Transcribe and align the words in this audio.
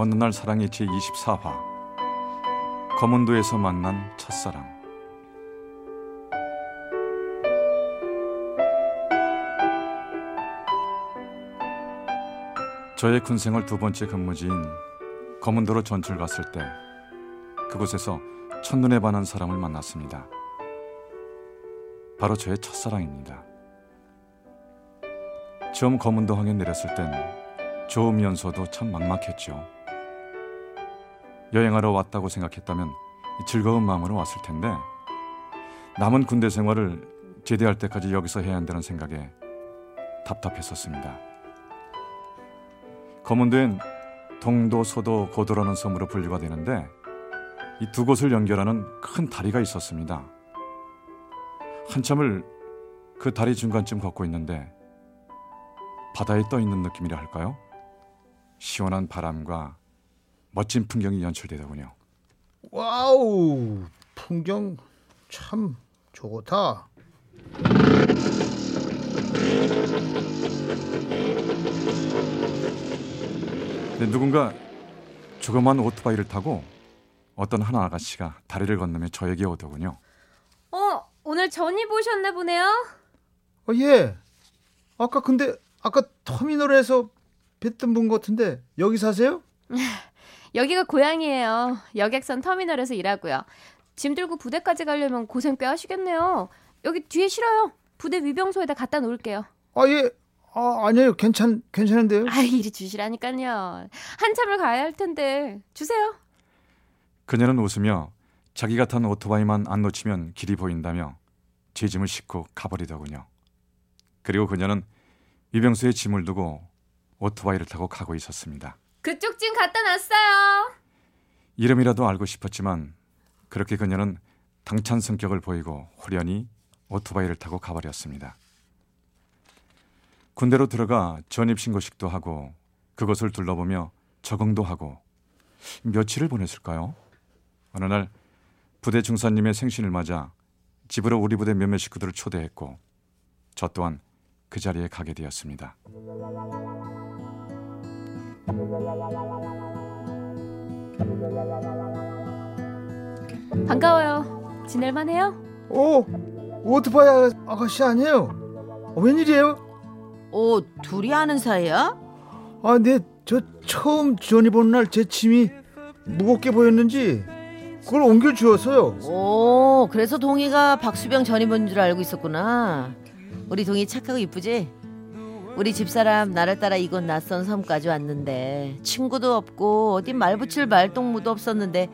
어느 0.00 0.14
날 0.14 0.32
사랑의 0.32 0.68
제24화 0.68 1.52
검은도에서 3.00 3.58
만난 3.58 3.96
첫사랑 4.16 4.64
저의 12.96 13.18
군생활 13.24 13.66
두 13.66 13.76
번째 13.76 14.06
근무지인 14.06 14.52
검은도로 15.40 15.82
전출 15.82 16.16
갔을 16.16 16.52
때 16.52 16.60
그곳에서 17.68 18.20
첫눈에 18.62 19.00
반한 19.00 19.24
사람을 19.24 19.56
만났습니다. 19.56 20.28
바로 22.20 22.36
저의 22.36 22.56
첫사랑입니다. 22.58 23.42
처음 25.74 25.98
검은도 25.98 26.36
항에 26.36 26.52
내렸을 26.52 26.94
땐 26.94 27.10
좋으면서도 27.88 28.70
참 28.70 28.92
막막했죠. 28.92 29.77
여행하러 31.52 31.90
왔다고 31.90 32.28
생각했다면 32.28 32.90
즐거운 33.46 33.84
마음으로 33.84 34.14
왔을 34.14 34.40
텐데 34.42 34.72
남은 35.98 36.26
군대 36.26 36.48
생활을 36.48 37.40
제대할 37.44 37.78
때까지 37.78 38.12
여기서 38.12 38.42
해야 38.42 38.56
한다는 38.56 38.82
생각에 38.82 39.30
답답했었습니다. 40.26 41.18
검은도엔 43.24 43.78
동도, 44.40 44.84
소도, 44.84 45.28
고도라는 45.30 45.74
섬으로 45.74 46.06
분류가 46.06 46.38
되는데 46.38 46.86
이 47.80 47.86
두 47.92 48.04
곳을 48.04 48.32
연결하는 48.32 48.84
큰 49.00 49.28
다리가 49.28 49.60
있었습니다. 49.60 50.24
한참을 51.88 52.44
그 53.20 53.32
다리 53.32 53.54
중간쯤 53.54 54.00
걷고 54.00 54.24
있는데 54.24 54.72
바다에 56.16 56.42
떠 56.50 56.58
있는 56.58 56.82
느낌이라 56.82 57.16
할까요? 57.16 57.56
시원한 58.58 59.06
바람과 59.06 59.76
멋진 60.50 60.86
풍경이 60.86 61.22
연출되더군요. 61.22 61.94
Wow 62.70 63.84
풍경 64.14 64.76
참 65.28 65.76
좋다. 66.12 66.88
네, 73.98 74.08
누군가 74.10 74.52
조그만 75.40 75.78
오토바이를 75.80 76.28
타고 76.28 76.62
어떤 77.34 77.62
한 77.62 77.74
아가씨가 77.74 78.40
다리를 78.46 78.76
건너며 78.78 79.08
저에게 79.08 79.44
오더군요. 79.44 79.98
어, 80.70 81.08
오늘 81.24 81.50
전입 81.50 81.90
오셨나 81.90 82.32
보네요. 82.32 82.64
어, 83.68 83.72
예. 83.74 84.16
아까 84.98 85.20
근데 85.20 85.54
아까 85.82 86.02
터미널에서 86.24 87.10
뵀던 87.60 87.94
분 87.94 88.08
같은데 88.08 88.62
여기 88.78 88.98
사세요? 88.98 89.42
여기가 90.58 90.84
고향이에요. 90.84 91.78
여객선 91.94 92.40
터미널에서 92.40 92.94
일하고요. 92.94 93.42
짐 93.94 94.16
들고 94.16 94.38
부대까지 94.38 94.84
가려면 94.84 95.28
고생 95.28 95.56
꽤 95.56 95.66
하시겠네요. 95.66 96.48
여기 96.84 97.00
뒤에 97.00 97.28
실어요. 97.28 97.72
부대 97.96 98.18
위병소에다 98.18 98.74
갖다 98.74 98.98
놓을게요. 98.98 99.44
아 99.74 99.88
예. 99.88 100.10
아 100.54 100.86
아니에요. 100.88 101.14
괜찮 101.14 101.62
괜찮은데요. 101.70 102.26
아, 102.28 102.40
이리 102.40 102.72
주시라니까요. 102.72 103.88
한참을 104.18 104.56
가야 104.58 104.82
할 104.82 104.92
텐데 104.92 105.60
주세요. 105.74 106.16
그녀는 107.26 107.56
웃으며 107.60 108.10
자기가 108.54 108.86
탄 108.86 109.04
오토바이만 109.04 109.66
안 109.68 109.82
놓치면 109.82 110.32
길이 110.34 110.56
보인다며 110.56 111.16
제 111.72 111.86
짐을 111.86 112.08
싣고 112.08 112.46
가버리더군요. 112.56 113.26
그리고 114.22 114.48
그녀는 114.48 114.82
위병소에 115.52 115.92
짐을 115.92 116.24
두고 116.24 116.66
오토바이를 117.20 117.66
타고 117.66 117.86
가고 117.86 118.16
있었습니다. 118.16 118.76
그쪽 119.08 119.38
짐 119.38 119.54
갖다 119.54 119.80
놨어요. 119.80 120.74
이름이라도 121.56 122.06
알고 122.06 122.26
싶었지만 122.26 122.94
그렇게 123.48 123.78
그녀는 123.78 124.18
당찬 124.64 125.00
성격을 125.00 125.40
보이고 125.40 125.88
호련히 125.96 126.46
오토바이를 126.90 127.36
타고 127.36 127.58
가버렸습니다. 127.58 128.36
군대로 130.34 130.66
들어가 130.66 131.22
전입신고식도 131.30 132.06
하고 132.06 132.52
그것을 132.96 133.30
둘러보며 133.30 133.92
적응도 134.20 134.62
하고 134.62 135.00
며칠을 135.84 136.28
보냈을까요? 136.28 136.94
어느 137.72 137.86
날 137.86 138.10
부대 138.82 139.00
중사님의 139.00 139.54
생신을 139.54 139.90
맞아 139.90 140.32
집으로 140.88 141.18
우리 141.18 141.34
부대 141.36 141.54
몇몇 141.54 141.78
식구들을 141.78 142.12
초대했고 142.12 142.78
저 143.54 143.68
또한 143.68 144.02
그 144.50 144.60
자리에 144.60 144.88
가게 144.88 145.14
되었습니다. 145.14 145.76
반가워요. 153.66 154.64
지낼만해요? 154.66 155.34
오 155.70 156.04
오토바이 156.64 157.08
아- 157.08 157.30
아가씨 157.46 157.82
아니에요? 157.82 158.30
어, 158.94 159.00
웬일이에요? 159.00 159.56
오, 160.32 160.60
둘이 160.82 161.12
아는 161.14 161.38
사이야? 161.38 161.96
아, 162.62 162.78
네, 162.78 162.98
저 163.24 163.40
처음 163.64 164.16
전이 164.16 164.50
본날제 164.50 165.04
짐이 165.04 165.50
무겁게 166.04 166.50
보였는지 166.50 167.24
그걸 167.84 168.02
옮겨 168.02 168.34
주었어요. 168.34 168.98
오, 169.08 169.88
그래서 169.90 170.18
동희가 170.18 170.76
박수병 170.76 171.24
전입원 171.24 171.66
줄 171.66 171.80
알고 171.80 172.00
있었구나. 172.00 172.90
우리 173.48 173.64
동희 173.64 173.86
착하고 173.86 174.18
이쁘지? 174.18 174.68
우리 175.58 175.74
집사람 175.74 176.34
나를 176.34 176.60
따라 176.60 176.76
이곳 176.76 177.02
낯선 177.02 177.44
섬까지 177.44 177.88
왔는데 177.88 178.78
친구도 178.84 179.34
없고 179.34 179.94
어디 179.94 180.12
말 180.12 180.36
붙일 180.36 180.66
말동무도 180.66 181.32
없었는데 181.32 181.88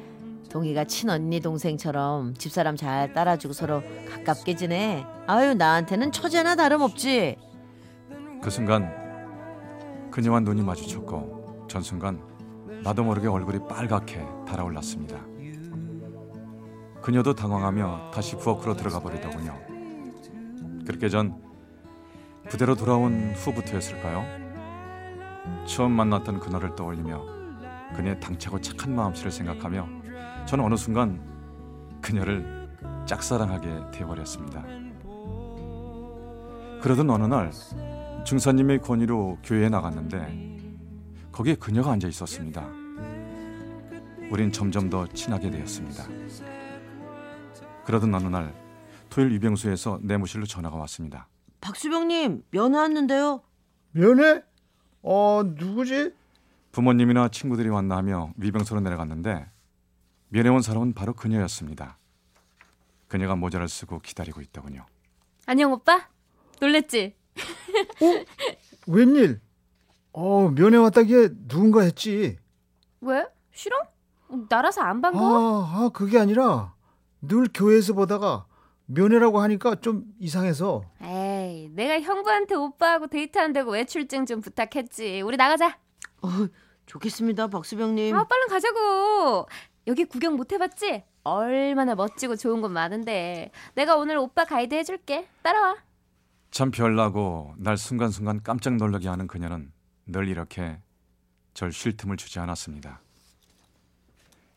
동희가 0.51 0.85
친언니 0.85 1.41
동생처럼 1.41 2.35
집사람 2.35 2.77
잘 2.77 3.15
따라주고 3.15 3.55
서로 3.55 3.83
가깝게 4.11 4.57
지내. 4.57 5.07
아유 5.27 5.55
나한테는 5.55 6.13
처제나 6.13 6.57
다름없지. 6.57 7.39
그 8.43 8.51
순간 8.51 8.93
그녀와 10.11 10.41
눈이 10.41 10.61
마주쳤고 10.61 11.65
전 11.67 11.81
순간 11.81 12.21
나도 12.83 13.03
모르게 13.03 13.29
얼굴이 13.29 13.61
빨갛게 13.67 14.27
달아올랐습니다. 14.47 15.17
그녀도 17.01 17.35
당황하며 17.35 18.11
다시 18.13 18.37
부엌으로 18.37 18.77
들어가 18.77 19.01
버리더군요. 19.01 19.59
그렇게 20.87 21.09
전 21.09 21.44
부대로 22.49 22.75
돌아온 22.75 23.33
후부터였을까요? 23.35 24.25
처음 25.67 25.93
만났던 25.93 26.41
그날을 26.41 26.75
떠올리며 26.77 27.25
그녀의 27.97 28.21
당차고 28.21 28.61
착한 28.61 28.95
마음씨를 28.95 29.31
생각하며 29.31 29.89
저는 30.47 30.65
어느 30.65 30.77
순간 30.77 31.21
그녀를 32.01 32.69
짝사랑하게 33.07 33.91
되어버렸습니다. 33.93 34.65
그러던 36.81 37.09
어느 37.11 37.25
날 37.25 37.51
중사님의 38.25 38.81
권위로 38.81 39.39
교회에 39.43 39.69
나갔는데 39.69 40.55
거기에 41.33 41.55
그녀가 41.55 41.93
앉아 41.93 42.09
있었습니다. 42.09 42.67
우린 44.31 44.53
점점 44.53 44.91
더 44.91 45.07
친하게 45.09 45.51
되었습니다. 45.51 46.05
그러던 47.85 48.15
어느 48.15 48.27
날 48.29 48.55
토요일 49.09 49.33
위병소에서 49.33 50.01
내무실로 50.03 50.47
전화가 50.47 50.77
왔습니다. 50.77 51.29
박수병님 51.65 52.45
면회 52.51 52.79
왔는데요. 52.79 53.41
면회? 53.93 54.43
어, 55.03 55.41
누구지? 55.43 56.13
부모님이나 56.73 57.29
친구들이 57.29 57.71
왔나 57.71 57.97
하며 57.97 58.35
위병소로 58.37 58.81
내려갔는데 58.83 59.51
면회 60.29 60.51
온 60.51 60.61
사람은 60.61 60.93
바로 60.93 61.15
그녀였습니다. 61.15 61.97
그녀가 63.09 63.35
모자를 63.35 63.69
쓰고 63.69 64.01
기다리고 64.01 64.43
있더군요. 64.43 64.85
안녕 65.47 65.73
오빠. 65.73 66.07
놀랬지? 66.61 67.15
어? 67.39 68.25
웬일? 68.87 69.41
어, 70.13 70.51
면회 70.51 70.77
왔다기에 70.77 71.31
누군가 71.49 71.81
했지. 71.81 72.37
왜? 73.01 73.27
싫어? 73.53 73.77
나라서 74.51 74.83
안 74.83 75.01
반가워? 75.01 75.65
아, 75.65 75.85
아, 75.85 75.89
그게 75.95 76.19
아니라 76.19 76.75
늘 77.23 77.47
교회에서 77.55 77.95
보다가 77.95 78.45
면회라고 78.87 79.41
하니까 79.41 79.77
좀 79.77 80.05
이상해서. 80.19 80.83
에이, 81.03 81.71
내가 81.73 82.01
형부한테 82.01 82.55
오빠하고 82.55 83.07
데이트한다고 83.07 83.73
외출증 83.73 84.27
좀 84.27 84.41
부탁했지. 84.41 85.23
우리 85.23 85.37
나가자. 85.37 85.79
어, 86.23 86.29
좋겠습니다, 86.87 87.49
박수병님. 87.49 88.15
아, 88.15 88.25
빨리 88.25 88.47
가자고. 88.49 89.47
여기 89.87 90.05
구경 90.05 90.37
못 90.37 90.53
해봤지? 90.53 91.05
얼마나 91.25 91.95
멋지고 91.95 92.37
좋은 92.37 92.61
곳 92.61 92.71
많은데. 92.71 93.51
내가 93.75 93.97
오늘 93.97 94.19
오빠 94.19 94.45
가이드 94.45 94.75
해줄게. 94.75 95.29
따라와. 95.43 95.77
참 96.51 96.71
별나고 96.71 97.55
날 97.59 97.77
순간순간 97.77 98.43
깜짝 98.43 98.77
놀라게 98.77 99.09
하는 99.09 99.27
그녀는 99.27 99.73
늘 100.07 100.29
이렇게 100.29 100.79
절 101.55 101.73
쉴 101.73 101.97
틈을 101.97 102.17
주지 102.17 102.39
않았습니다. 102.39 103.01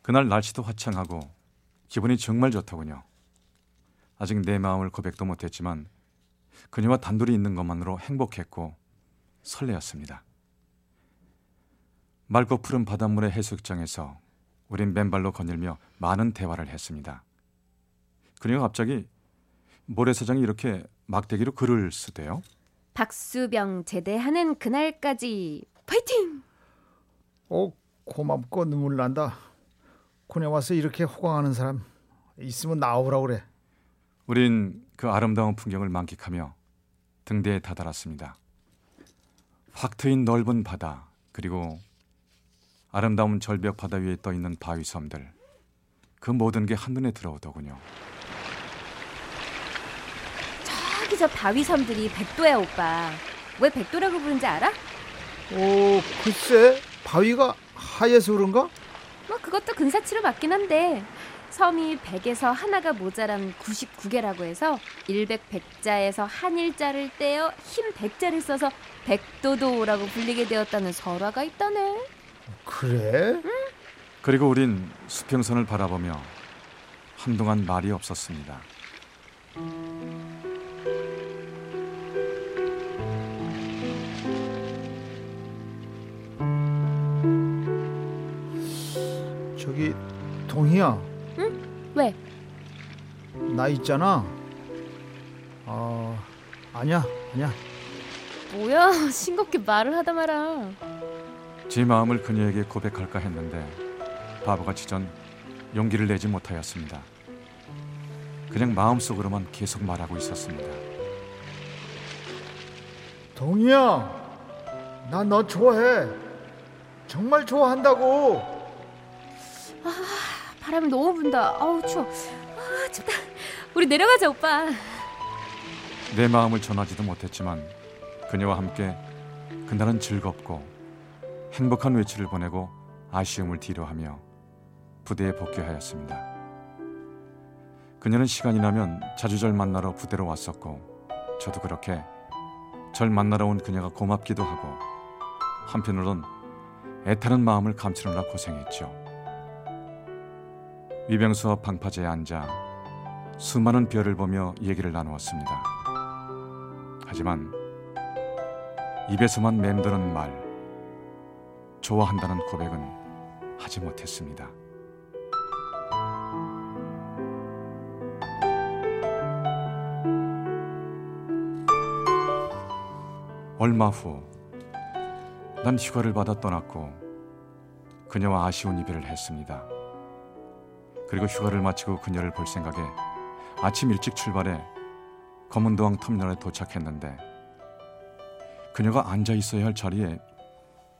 그날 0.02 0.28
날씨도 0.28 0.62
화창하고 0.64 1.20
기분이 1.88 2.18
정말 2.18 2.52
좋더군요. 2.52 3.04
아직 4.18 4.42
내 4.42 4.58
마음을 4.58 4.90
고백도 4.90 5.26
못했지만 5.26 5.88
그녀와 6.70 6.98
단둘이 6.98 7.34
있는 7.34 7.56
것만으로 7.56 8.00
행복했고 8.00 8.76
설레었습니다. 9.44 10.24
맑고 12.28 12.58
푸른 12.58 12.84
바닷물의 12.84 13.32
해수욕장에서 13.32 14.20
우린 14.68 14.94
맨발로 14.94 15.32
거닐며 15.32 15.78
많은 15.98 16.34
대화를 16.34 16.68
했습니다. 16.68 17.24
그녀가 18.42 18.64
갑자기 18.64 19.08
모래사장이 19.86 20.42
이렇게 20.42 20.84
막대기로 21.06 21.54
글을 21.54 21.92
쓰대요. 21.92 22.42
박수병 22.94 23.86
제대하는 23.86 24.56
그날까지 24.56 25.64
파이팅! 25.86 26.44
어 27.50 27.72
고맙고 28.04 28.66
눈물 28.66 28.98
난다. 28.98 29.38
군에 30.28 30.46
와서 30.46 30.74
이렇게 30.74 31.06
호강하는 31.06 31.54
사람 31.54 31.86
있으면 32.40 32.80
나오라 32.80 33.20
그래. 33.22 33.44
우린 34.28 34.84
그 34.98 35.10
아름다운 35.10 35.56
풍경을 35.56 35.88
만끽하며 35.88 36.54
등대에 37.24 37.60
다다랐습니다. 37.60 38.36
확 39.72 39.96
트인 39.96 40.26
넓은 40.26 40.64
바다 40.64 41.08
그리고 41.32 41.80
아름다운 42.92 43.40
절벽 43.40 43.78
바다 43.78 43.98
위에 43.98 44.18
떠 44.22 44.34
있는 44.34 44.56
바위 44.60 44.84
섬들 44.84 45.32
그 46.20 46.32
모든 46.32 46.66
게 46.66 46.74
한눈에 46.74 47.12
들어오더군요. 47.12 47.78
저기 50.66 51.18
저 51.18 51.28
바위 51.28 51.64
섬들이 51.64 52.10
백도야 52.10 52.58
오빠. 52.58 53.12
왜 53.62 53.70
백도라고 53.70 54.20
부르는지 54.20 54.46
알아? 54.46 54.70
어 54.70 56.02
글쎄 56.24 56.82
바위가 57.06 57.56
하얘서 57.76 58.34
그런가? 58.34 58.68
뭐 59.30 59.38
그것도 59.42 59.74
근사치로 59.74 60.22
맞긴 60.22 60.52
한데 60.52 61.02
섬이 61.58 61.98
100에서 61.98 62.54
하나가 62.54 62.94
모자란 62.94 63.52
99개라고 63.56 64.44
해서 64.44 64.78
일백 65.08 65.50
백자에서 65.50 66.24
한일자를 66.26 67.10
떼어 67.18 67.52
흰 67.64 67.92
백자를 67.94 68.42
써서 68.42 68.70
백도도라고 69.06 70.06
불리게 70.06 70.46
되었다는 70.46 70.92
설화가 70.92 71.42
있다네. 71.42 72.06
그래? 72.64 73.42
그리고 74.22 74.48
우린 74.48 74.88
수평선을 75.08 75.66
바라보며 75.66 76.22
한동안 77.18 77.66
말이 77.66 77.90
없었습니다. 77.92 78.60
저기 89.58 89.96
동희야 90.48 91.17
왜? 91.98 92.14
나 93.34 93.68
있잖아. 93.70 94.24
아 95.66 96.18
아니야 96.74 97.04
아니야. 97.34 97.52
뭐야 98.54 98.92
싱겁게 99.10 99.58
말을 99.58 99.96
하다 99.98 100.14
마라. 100.14 100.70
제 101.68 101.84
마음을 101.84 102.22
그녀에게 102.22 102.64
고백할까 102.64 103.18
했는데 103.20 103.68
바보같이 104.46 104.86
전 104.86 105.10
용기를 105.76 106.08
내지 106.08 106.28
못하였습니다. 106.28 107.02
그냥 108.52 108.74
마음속으로만 108.76 109.48
계속 109.52 109.84
말하고 109.84 110.18
있었습니다. 110.18 110.70
동희야 113.36 114.28
나 115.10 115.24
너 115.24 115.46
좋아해. 115.46 116.08
정말 117.08 117.46
좋아한다고. 117.46 118.56
바람이 120.68 120.90
너무 120.90 121.14
분다. 121.14 121.56
아우 121.62 121.82
추워. 121.88 122.04
아 122.04 122.92
춥다. 122.92 123.14
우리 123.74 123.86
내려가자 123.86 124.30
오빠. 124.30 124.66
내 126.18 126.28
마음을 126.28 126.62
전하지도 126.62 127.04
못했지만 127.04 127.66
그녀와 128.30 128.58
함께 128.58 128.94
그날은 129.68 130.02
즐겁고 130.02 130.62
행복한 131.54 131.96
외출을 131.96 132.28
보내고 132.28 132.70
아쉬움을 133.14 133.60
뒤로하며 133.62 134.20
부대에 135.06 135.34
복귀하였습니다. 135.38 136.36
그녀는 138.02 138.26
시간이 138.26 138.60
나면 138.60 139.00
자주 139.18 139.40
절 139.40 139.54
만나러 139.54 139.96
부대로 139.96 140.26
왔었고 140.26 141.08
저도 141.40 141.62
그렇게 141.62 142.04
절 142.94 143.10
만나러 143.10 143.46
온 143.46 143.58
그녀가 143.58 143.88
고맙기도 143.88 144.44
하고 144.44 144.68
한편으론 145.68 146.26
애타는 147.06 147.40
마음을 147.40 147.74
감추느라 147.74 148.24
고생했죠. 148.24 149.07
위병수 151.10 151.50
앞 151.50 151.62
방파제에 151.62 152.06
앉아 152.06 152.46
수많은 153.38 153.88
별을 153.88 154.16
보며 154.16 154.54
얘기를 154.62 154.92
나누었습니다. 154.92 155.64
하지만 157.06 157.50
입에서만 159.10 159.56
맴도는 159.56 160.14
말, 160.14 160.30
좋아한다는 161.80 162.40
고백은 162.48 163.58
하지 163.58 163.80
못했습니다. 163.80 164.50
얼마 173.58 173.88
후, 173.88 174.22
난 175.64 175.80
휴가를 175.80 176.12
받아 176.12 176.38
떠났고 176.38 176.92
그녀와 178.10 178.48
아쉬운 178.48 178.78
이별을 178.80 179.06
했습니다. 179.06 179.77
그리고 181.10 181.26
휴가를 181.26 181.62
마치고 181.62 182.02
그녀를 182.02 182.34
볼 182.34 182.46
생각에 182.48 182.78
아침 183.62 183.92
일찍 183.92 184.16
출발해 184.16 184.62
검은도항 185.50 185.98
터미널에 185.98 186.36
도착했는데 186.40 187.18
그녀가 188.74 189.10
앉아 189.12 189.34
있어야 189.34 189.66
할 189.66 189.74
자리에 189.74 190.20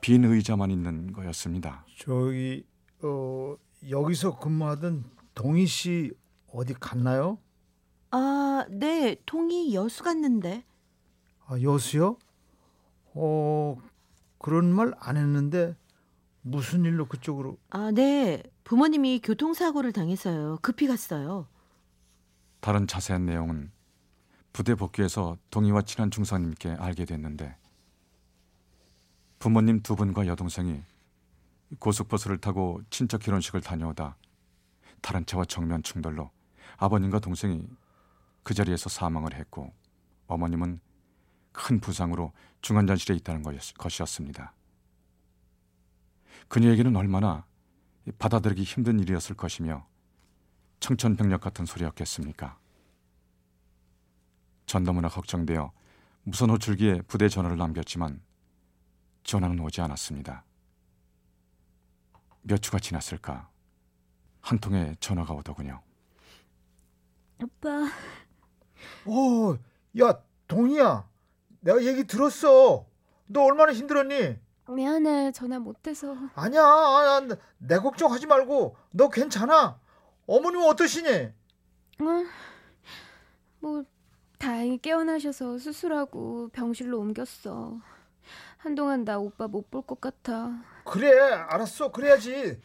빈 0.02 0.24
의자만 0.24 0.72
있는 0.72 1.12
거였습니다. 1.12 1.86
저기 2.00 2.66
어 3.04 3.56
여기서 3.90 4.40
근무하던 4.40 5.06
동희 5.36 5.66
씨 5.68 6.12
어디 6.52 6.74
갔나요? 6.74 7.38
아, 8.10 8.66
네, 8.70 9.18
통이 9.26 9.76
여수 9.76 10.04
갔는데. 10.04 10.64
아, 11.46 11.62
여수요? 11.62 12.18
어 13.14 13.76
그런 14.40 14.74
말 14.74 14.94
안 15.00 15.18
했는데 15.18 15.76
무슨 16.42 16.86
일로 16.86 17.08
그쪽으로? 17.08 17.58
아, 17.70 17.92
네, 17.94 18.42
부모님이 18.68 19.22
교통사고를 19.24 19.94
당해서요. 19.94 20.58
급히 20.62 20.88
갔어요. 20.88 21.48
다른 22.60 22.86
자세한 22.86 23.26
내용은 23.26 23.72
부대 24.52 24.76
복귀해서 24.76 25.38
동희와 25.52 25.84
친한 25.84 26.12
중사님께 26.12 26.72
알게 26.72 27.06
됐는데 27.06 27.56
부모님 29.40 29.82
두 29.84 29.96
분과 29.96 30.28
여동생이 30.28 30.82
고속버스를 31.80 32.40
타고 32.40 32.82
친척 32.90 33.22
결혼식을 33.22 33.62
다녀오다 33.62 34.18
다른 35.00 35.26
차와 35.26 35.46
정면 35.46 35.82
충돌로 35.82 36.30
아버님과 36.76 37.20
동생이 37.20 37.66
그 38.44 38.54
자리에서 38.54 38.90
사망을 38.90 39.34
했고 39.34 39.72
어머님은 40.28 40.82
큰 41.54 41.80
부상으로 41.80 42.34
중환자실에 42.62 43.16
있다는 43.16 43.44
것이었- 43.44 43.78
것이었습니다. 43.78 44.52
그녀에게는 46.50 46.98
얼마나 46.98 47.46
받아들이기 48.18 48.64
힘든 48.64 49.00
일이었을 49.00 49.36
것이며 49.36 49.86
청천벽력 50.80 51.42
같은 51.42 51.66
소리였겠습니까? 51.66 52.58
전 54.66 54.84
너무나 54.84 55.08
걱정되어 55.08 55.72
무선 56.24 56.50
호출기에 56.50 57.02
부대 57.04 57.30
전화를 57.30 57.58
남겼지만 57.58 58.22
전화는 59.24 59.60
오지 59.60 59.82
않았습니다. 59.82 60.44
몇 62.42 62.62
주가 62.62 62.80
지났을까 62.80 63.50
한 64.42 64.60
통의 64.60 64.96
전화가 65.00 65.34
오더군요. 65.34 65.82
오빠 67.44 67.90
어, 69.06 69.58
야 70.00 70.22
동희야, 70.48 71.08
내가 71.60 71.84
얘기 71.84 72.06
들었어. 72.06 72.86
너 73.26 73.44
얼마나 73.44 73.74
힘들었니? 73.74 74.38
미안해 74.70 75.32
전화 75.32 75.60
못해서. 75.60 76.16
아니야, 76.36 76.62
아, 76.64 77.20
나- 77.28 77.36
내 77.58 77.78
걱정하지 77.80 78.28
말고 78.28 78.76
너 78.92 79.10
괜찮아. 79.10 79.80
어머님은 80.28 80.66
어떠시니? 80.68 81.10
어, 82.00 82.26
뭐 83.60 83.84
다행히 84.38 84.78
깨어나셔서 84.80 85.58
수술하고 85.58 86.50
병실로 86.50 87.00
옮겼어. 87.00 87.80
한동안 88.58 89.06
나 89.06 89.20
오빠 89.20 89.48
못 89.48 89.70
볼 89.72 89.82
것 89.84 90.02
같아. 90.02 90.52
그래 90.84 91.12
알았어 91.20 91.92
그래야지. 91.92 92.62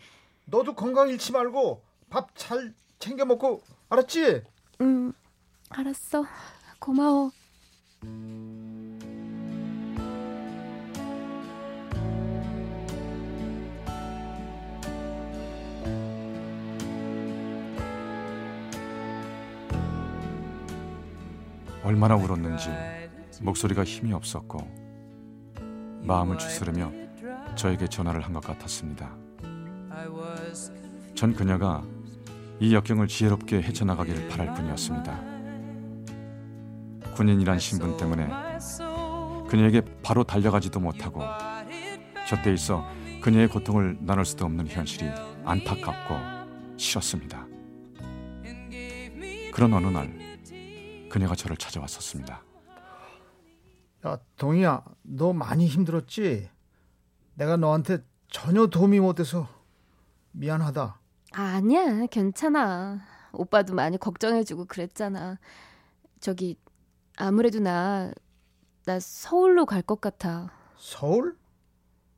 너도 0.47 0.75
건강 0.75 1.09
잃지 1.09 1.33
말고 1.33 1.83
밥 2.11 2.29
잘 2.37 2.75
챙겨 2.99 3.25
먹고 3.25 3.63
알았지? 3.89 4.43
응, 4.81 5.13
알았어. 5.71 6.25
고마워. 6.79 7.33
얼마나 21.93 22.17
울었는지 22.17 22.71
목소리가 23.43 23.85
힘이 23.85 24.15
없었고 24.15 24.59
마음을 26.03 26.39
추스르며 26.39 26.91
저에게 27.55 27.87
전화를 27.87 28.23
한 28.23 28.33
것 28.33 28.43
같았습니다. 28.43 29.15
전 31.15 31.35
그녀가 31.35 31.85
이 32.61 32.75
역경을 32.75 33.09
지혜롭게 33.09 33.61
헤쳐나가기를 33.61 34.27
바랄 34.29 34.55
뿐이었습니다. 34.55 35.21
군인이란 37.15 37.59
신분 37.59 37.99
때문에 37.99 38.27
그녀에게 39.51 39.83
바로 40.03 40.25
달려가지도 40.25 40.81
못하고 40.81 41.21
곁에 42.27 42.55
있어 42.55 42.87
그녀의 43.21 43.49
고통을 43.49 43.99
나눌 44.01 44.25
수도 44.25 44.47
없는 44.47 44.67
현실이 44.67 45.11
안타깝고 45.45 46.15
싫었습니다. 46.79 47.47
그런 49.53 49.75
어느 49.75 49.89
날 49.89 50.32
그녀가 51.13 51.35
저를 51.35 51.59
찾아왔었습니다. 51.59 52.43
야 54.07 54.19
동희야 54.37 54.83
너 55.03 55.35
많이 55.35 55.67
힘들었지? 55.67 56.49
내가 57.35 57.59
너한테 57.59 57.99
전혀 58.31 58.67
도움이 58.67 58.99
못 58.99 59.15
돼서 59.17 59.47
미안하다. 60.31 60.99
아니야, 61.33 62.07
괜찮아. 62.07 63.01
오빠도 63.33 63.75
많이 63.75 63.99
걱정해주고 63.99 64.65
그랬잖아. 64.65 65.39
저기 66.19 66.57
아무래도 67.19 67.61
나, 67.61 68.11
나 68.87 68.99
서울로 68.99 69.67
갈 69.67 69.83
것 69.83 70.01
같아. 70.01 70.51
서울? 70.79 71.37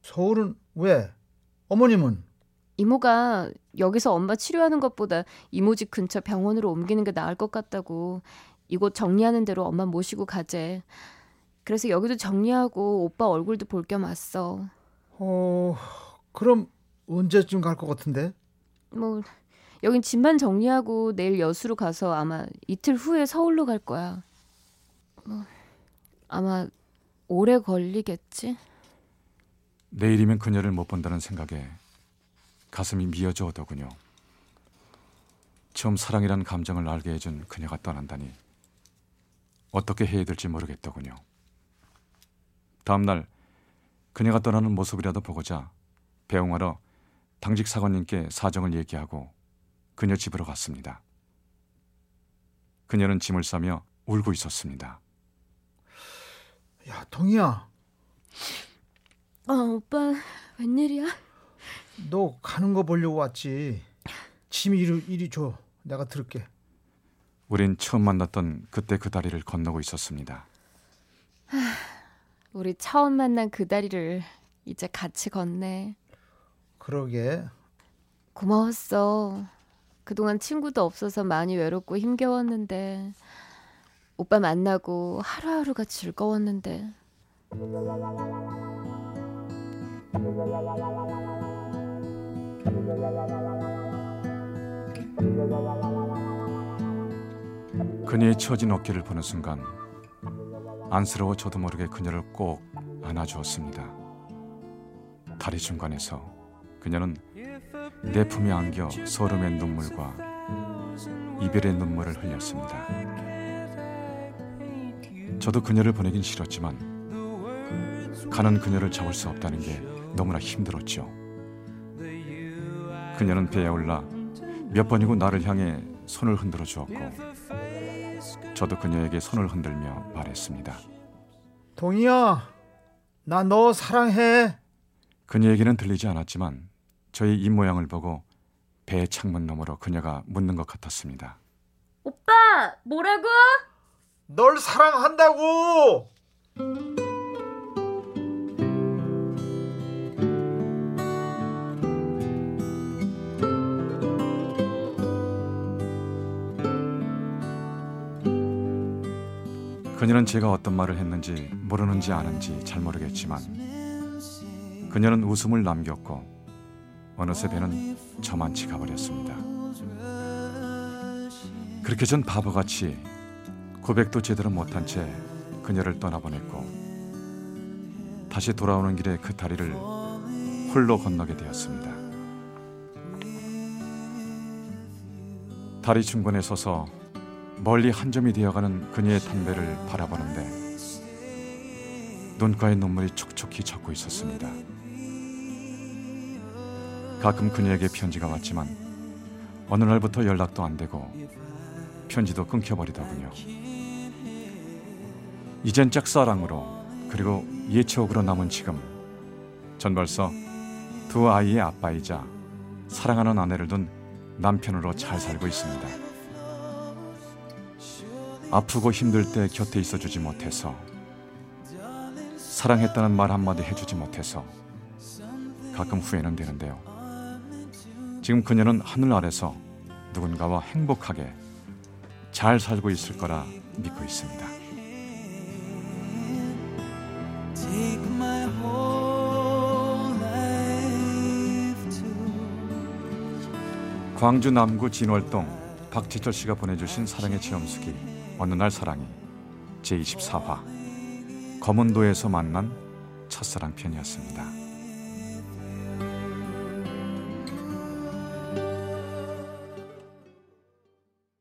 서울은 0.02 0.54
왜? 0.76 1.12
어머님은? 1.68 2.22
이모가 2.76 3.50
여기서 3.78 4.12
엄마 4.14 4.36
치료하는 4.36 4.78
것보다 4.78 5.24
이모 5.50 5.74
집 5.74 5.90
근처 5.90 6.20
병원으로 6.20 6.70
옮기는 6.70 7.02
게 7.04 7.10
나을 7.12 7.34
것 7.34 7.50
같다고 7.50 8.22
이곳 8.68 8.94
정리하는 8.94 9.44
대로 9.44 9.64
엄마 9.64 9.84
모시고 9.86 10.26
가재. 10.26 10.82
그래서 11.64 11.88
여기도 11.88 12.16
정리하고 12.16 13.04
오빠 13.04 13.26
얼굴도 13.28 13.66
볼 13.66 13.84
겸 13.84 14.02
왔어. 14.04 14.66
어 15.18 15.76
그럼 16.32 16.66
언제쯤 17.08 17.60
갈 17.60 17.76
것 17.76 17.86
같은데? 17.86 18.32
뭐 18.90 19.22
여긴 19.82 20.02
집만 20.02 20.38
정리하고 20.38 21.14
내일 21.14 21.38
여수로 21.38 21.76
가서 21.76 22.12
아마 22.12 22.46
이틀 22.66 22.94
후에 22.96 23.26
서울로 23.26 23.66
갈 23.66 23.78
거야. 23.78 24.22
뭐 25.24 25.44
아마 26.28 26.66
오래 27.28 27.58
걸리겠지. 27.58 28.56
내일이면 29.90 30.38
그녀를 30.38 30.72
못 30.72 30.88
본다는 30.88 31.20
생각에 31.20 31.68
가슴이 32.70 33.06
미어져 33.06 33.46
오더군요. 33.46 33.88
처음 35.72 35.96
사랑이란 35.96 36.44
감정을 36.44 36.88
알게 36.88 37.10
해준 37.10 37.44
그녀가 37.48 37.76
떠난다니 37.82 38.30
어떻게 39.74 40.06
해야 40.06 40.22
될지 40.22 40.46
모르겠더군요. 40.46 41.16
다음 42.84 43.02
날 43.02 43.26
그녀가 44.12 44.38
떠나는 44.38 44.72
모습이라도 44.72 45.20
보고자 45.20 45.72
배웅하러 46.28 46.78
당직 47.40 47.66
사관님께 47.66 48.28
사정을 48.30 48.74
얘기하고 48.74 49.32
그녀 49.96 50.14
집으로 50.14 50.44
갔습니다. 50.44 51.02
그녀는 52.86 53.18
짐을 53.18 53.42
싸며 53.42 53.84
울고 54.06 54.32
있었습니다. 54.34 55.00
야 56.88 57.04
동희야 57.10 57.68
어 59.48 59.52
오빠 59.52 60.14
웬일이야? 60.60 61.06
너 62.10 62.38
가는 62.42 62.74
거 62.74 62.84
보려고 62.84 63.16
왔지. 63.16 63.82
짐 64.50 64.76
이리, 64.76 65.04
이리 65.08 65.28
줘. 65.28 65.58
내가 65.82 66.04
들을게. 66.04 66.46
우린 67.48 67.76
처음 67.76 68.02
만났던 68.02 68.66
그때 68.70 68.96
그 68.96 69.10
다리를 69.10 69.38
건너고 69.42 69.80
있었습니다. 69.80 70.46
우리 72.52 72.74
처음 72.74 73.14
만난 73.14 73.50
그 73.50 73.66
다리를 73.66 74.22
이제 74.64 74.88
같이 74.90 75.28
걷네. 75.30 75.94
그러게. 76.78 77.44
고마웠어. 78.32 79.44
그동안 80.04 80.38
친구도 80.38 80.82
없어서 80.82 81.24
많이 81.24 81.56
외롭고 81.56 81.96
힘겨웠는데 81.96 83.12
오빠 84.16 84.38
만나고 84.38 85.20
하루하루가 85.24 85.84
즐거웠는데 85.84 86.92
그녀의 98.06 98.36
처진 98.36 98.70
어깨를 98.70 99.02
보는 99.02 99.22
순간 99.22 99.62
안쓰러워 100.90 101.34
저도 101.34 101.58
모르게 101.58 101.86
그녀를 101.86 102.22
꼭 102.32 102.62
안아주었습니다. 103.02 103.82
다리 105.38 105.58
중간에서 105.58 106.24
그녀는 106.80 107.16
내 108.02 108.26
품에 108.28 108.52
안겨 108.52 108.88
서름의 108.90 109.52
눈물과 109.52 110.16
이별의 111.40 111.74
눈물을 111.74 112.22
흘렸습니다. 112.22 112.86
저도 115.38 115.62
그녀를 115.62 115.92
보내긴 115.92 116.22
싫었지만 116.22 116.94
가는 118.30 118.58
그녀를 118.60 118.90
잡을 118.90 119.12
수 119.12 119.28
없다는 119.28 119.60
게 119.60 119.82
너무나 120.14 120.38
힘들었죠. 120.38 121.10
그녀는 123.16 123.48
배에 123.48 123.66
올라 123.68 124.04
몇 124.70 124.88
번이고 124.88 125.14
나를 125.16 125.42
향해 125.44 125.82
손을 126.06 126.34
흔들어 126.36 126.64
주었고 126.64 126.94
저도 128.54 128.78
그녀에게 128.78 129.20
손을 129.20 129.48
흔들며 129.48 130.10
말했습니다. 130.14 130.76
동희야, 131.76 132.48
나 133.24 133.42
너 133.42 133.72
사랑해. 133.72 134.56
그녀에게는 135.26 135.76
들리지 135.76 136.06
않았지만 136.06 136.68
저의 137.12 137.36
입모양을 137.40 137.86
보고 137.88 138.22
배의 138.86 139.08
창문 139.08 139.46
너머로 139.46 139.78
그녀가 139.78 140.22
묻는 140.26 140.54
것 140.56 140.66
같았습니다. 140.66 141.38
오빠 142.04 142.74
뭐라고? 142.84 143.26
널 144.26 144.58
사랑한다고. 144.58 146.10
그녀는 160.04 160.26
제가 160.26 160.52
어떤 160.52 160.76
말을 160.76 160.98
했는지 160.98 161.48
모르는지 161.62 162.12
아는지 162.12 162.62
잘 162.62 162.82
모르겠지만 162.82 163.40
그녀는 164.90 165.24
웃음을 165.24 165.62
남겼고 165.62 167.14
어느새 167.16 167.48
배는 167.48 167.96
저만치 168.20 168.66
가버렸습니다. 168.66 169.34
그렇게 171.82 172.04
전 172.04 172.22
바보같이 172.22 172.98
고백도 173.80 174.20
제대로 174.20 174.50
못한 174.50 174.84
채 174.84 175.10
그녀를 175.62 175.98
떠나보냈고 175.98 178.28
다시 178.28 178.52
돌아오는 178.52 178.94
길에 178.96 179.16
그 179.16 179.34
다리를 179.34 179.72
홀로 180.74 180.98
건너게 180.98 181.34
되었습니다. 181.34 181.90
다리 185.80 186.02
중간에 186.02 186.42
서서 186.42 187.03
멀리 187.58 187.90
한 187.90 188.12
점이 188.12 188.32
되어가는 188.32 188.92
그녀의 188.92 189.20
담배를 189.20 189.76
바라보는데 189.88 190.64
눈가에 192.38 192.74
눈물이 192.74 193.10
촉촉히 193.10 193.62
젖고 193.62 193.92
있었습니다. 193.92 194.48
가끔 197.20 197.50
그녀에게 197.50 197.88
편지가 197.88 198.26
왔지만 198.26 198.68
어느 199.68 199.84
날부터 199.84 200.26
연락도 200.26 200.62
안 200.62 200.76
되고 200.76 201.10
편지도 202.08 202.46
끊겨버리더군요. 202.46 203.30
이젠 205.62 205.90
짝사랑으로 205.90 206.84
그리고 207.08 207.46
예치옥으로 207.70 208.22
남은 208.22 208.50
지금 208.50 208.78
전 209.78 209.94
벌써 209.94 210.30
두 211.08 211.30
아이의 211.30 211.60
아빠이자 211.60 212.24
사랑하는 212.88 213.38
아내를 213.38 213.68
둔 213.68 213.88
남편으로 214.36 214.94
잘 214.94 215.18
살고 215.18 215.46
있습니다. 215.46 216.03
아프고 218.54 218.92
힘들 218.92 219.24
때 219.32 219.48
곁에 219.48 219.80
있어 219.80 219.98
주지 219.98 220.20
못해서 220.20 220.76
사랑했다는 222.36 223.10
말 223.10 223.32
한마디 223.32 223.64
해주지 223.64 223.96
못해서 223.96 224.44
가끔 225.74 225.98
후회는 225.98 226.36
되는데요. 226.36 226.78
지금 228.22 228.44
그녀는 228.44 228.80
하늘 228.84 229.12
아래서 229.12 229.56
누군가와 230.12 230.60
행복하게 230.60 231.34
잘 232.30 232.60
살고 232.60 232.90
있을 232.90 233.18
거라 233.18 233.44
믿고 233.76 234.04
있습니다. 234.04 234.46
광주 244.14 244.52
남구 244.52 244.88
진월동 244.88 245.44
박지철 245.90 246.32
씨가 246.32 246.54
보내주신 246.54 247.04
사랑의 247.04 247.40
체험수기 247.40 248.23
어느 248.38 248.54
날 248.54 248.70
사랑이 248.70 249.06
제24화 249.82 251.60
검은도에서 251.60 252.28
만난 252.28 252.72
첫사랑 253.28 253.74
편이었습니다. 253.74 254.63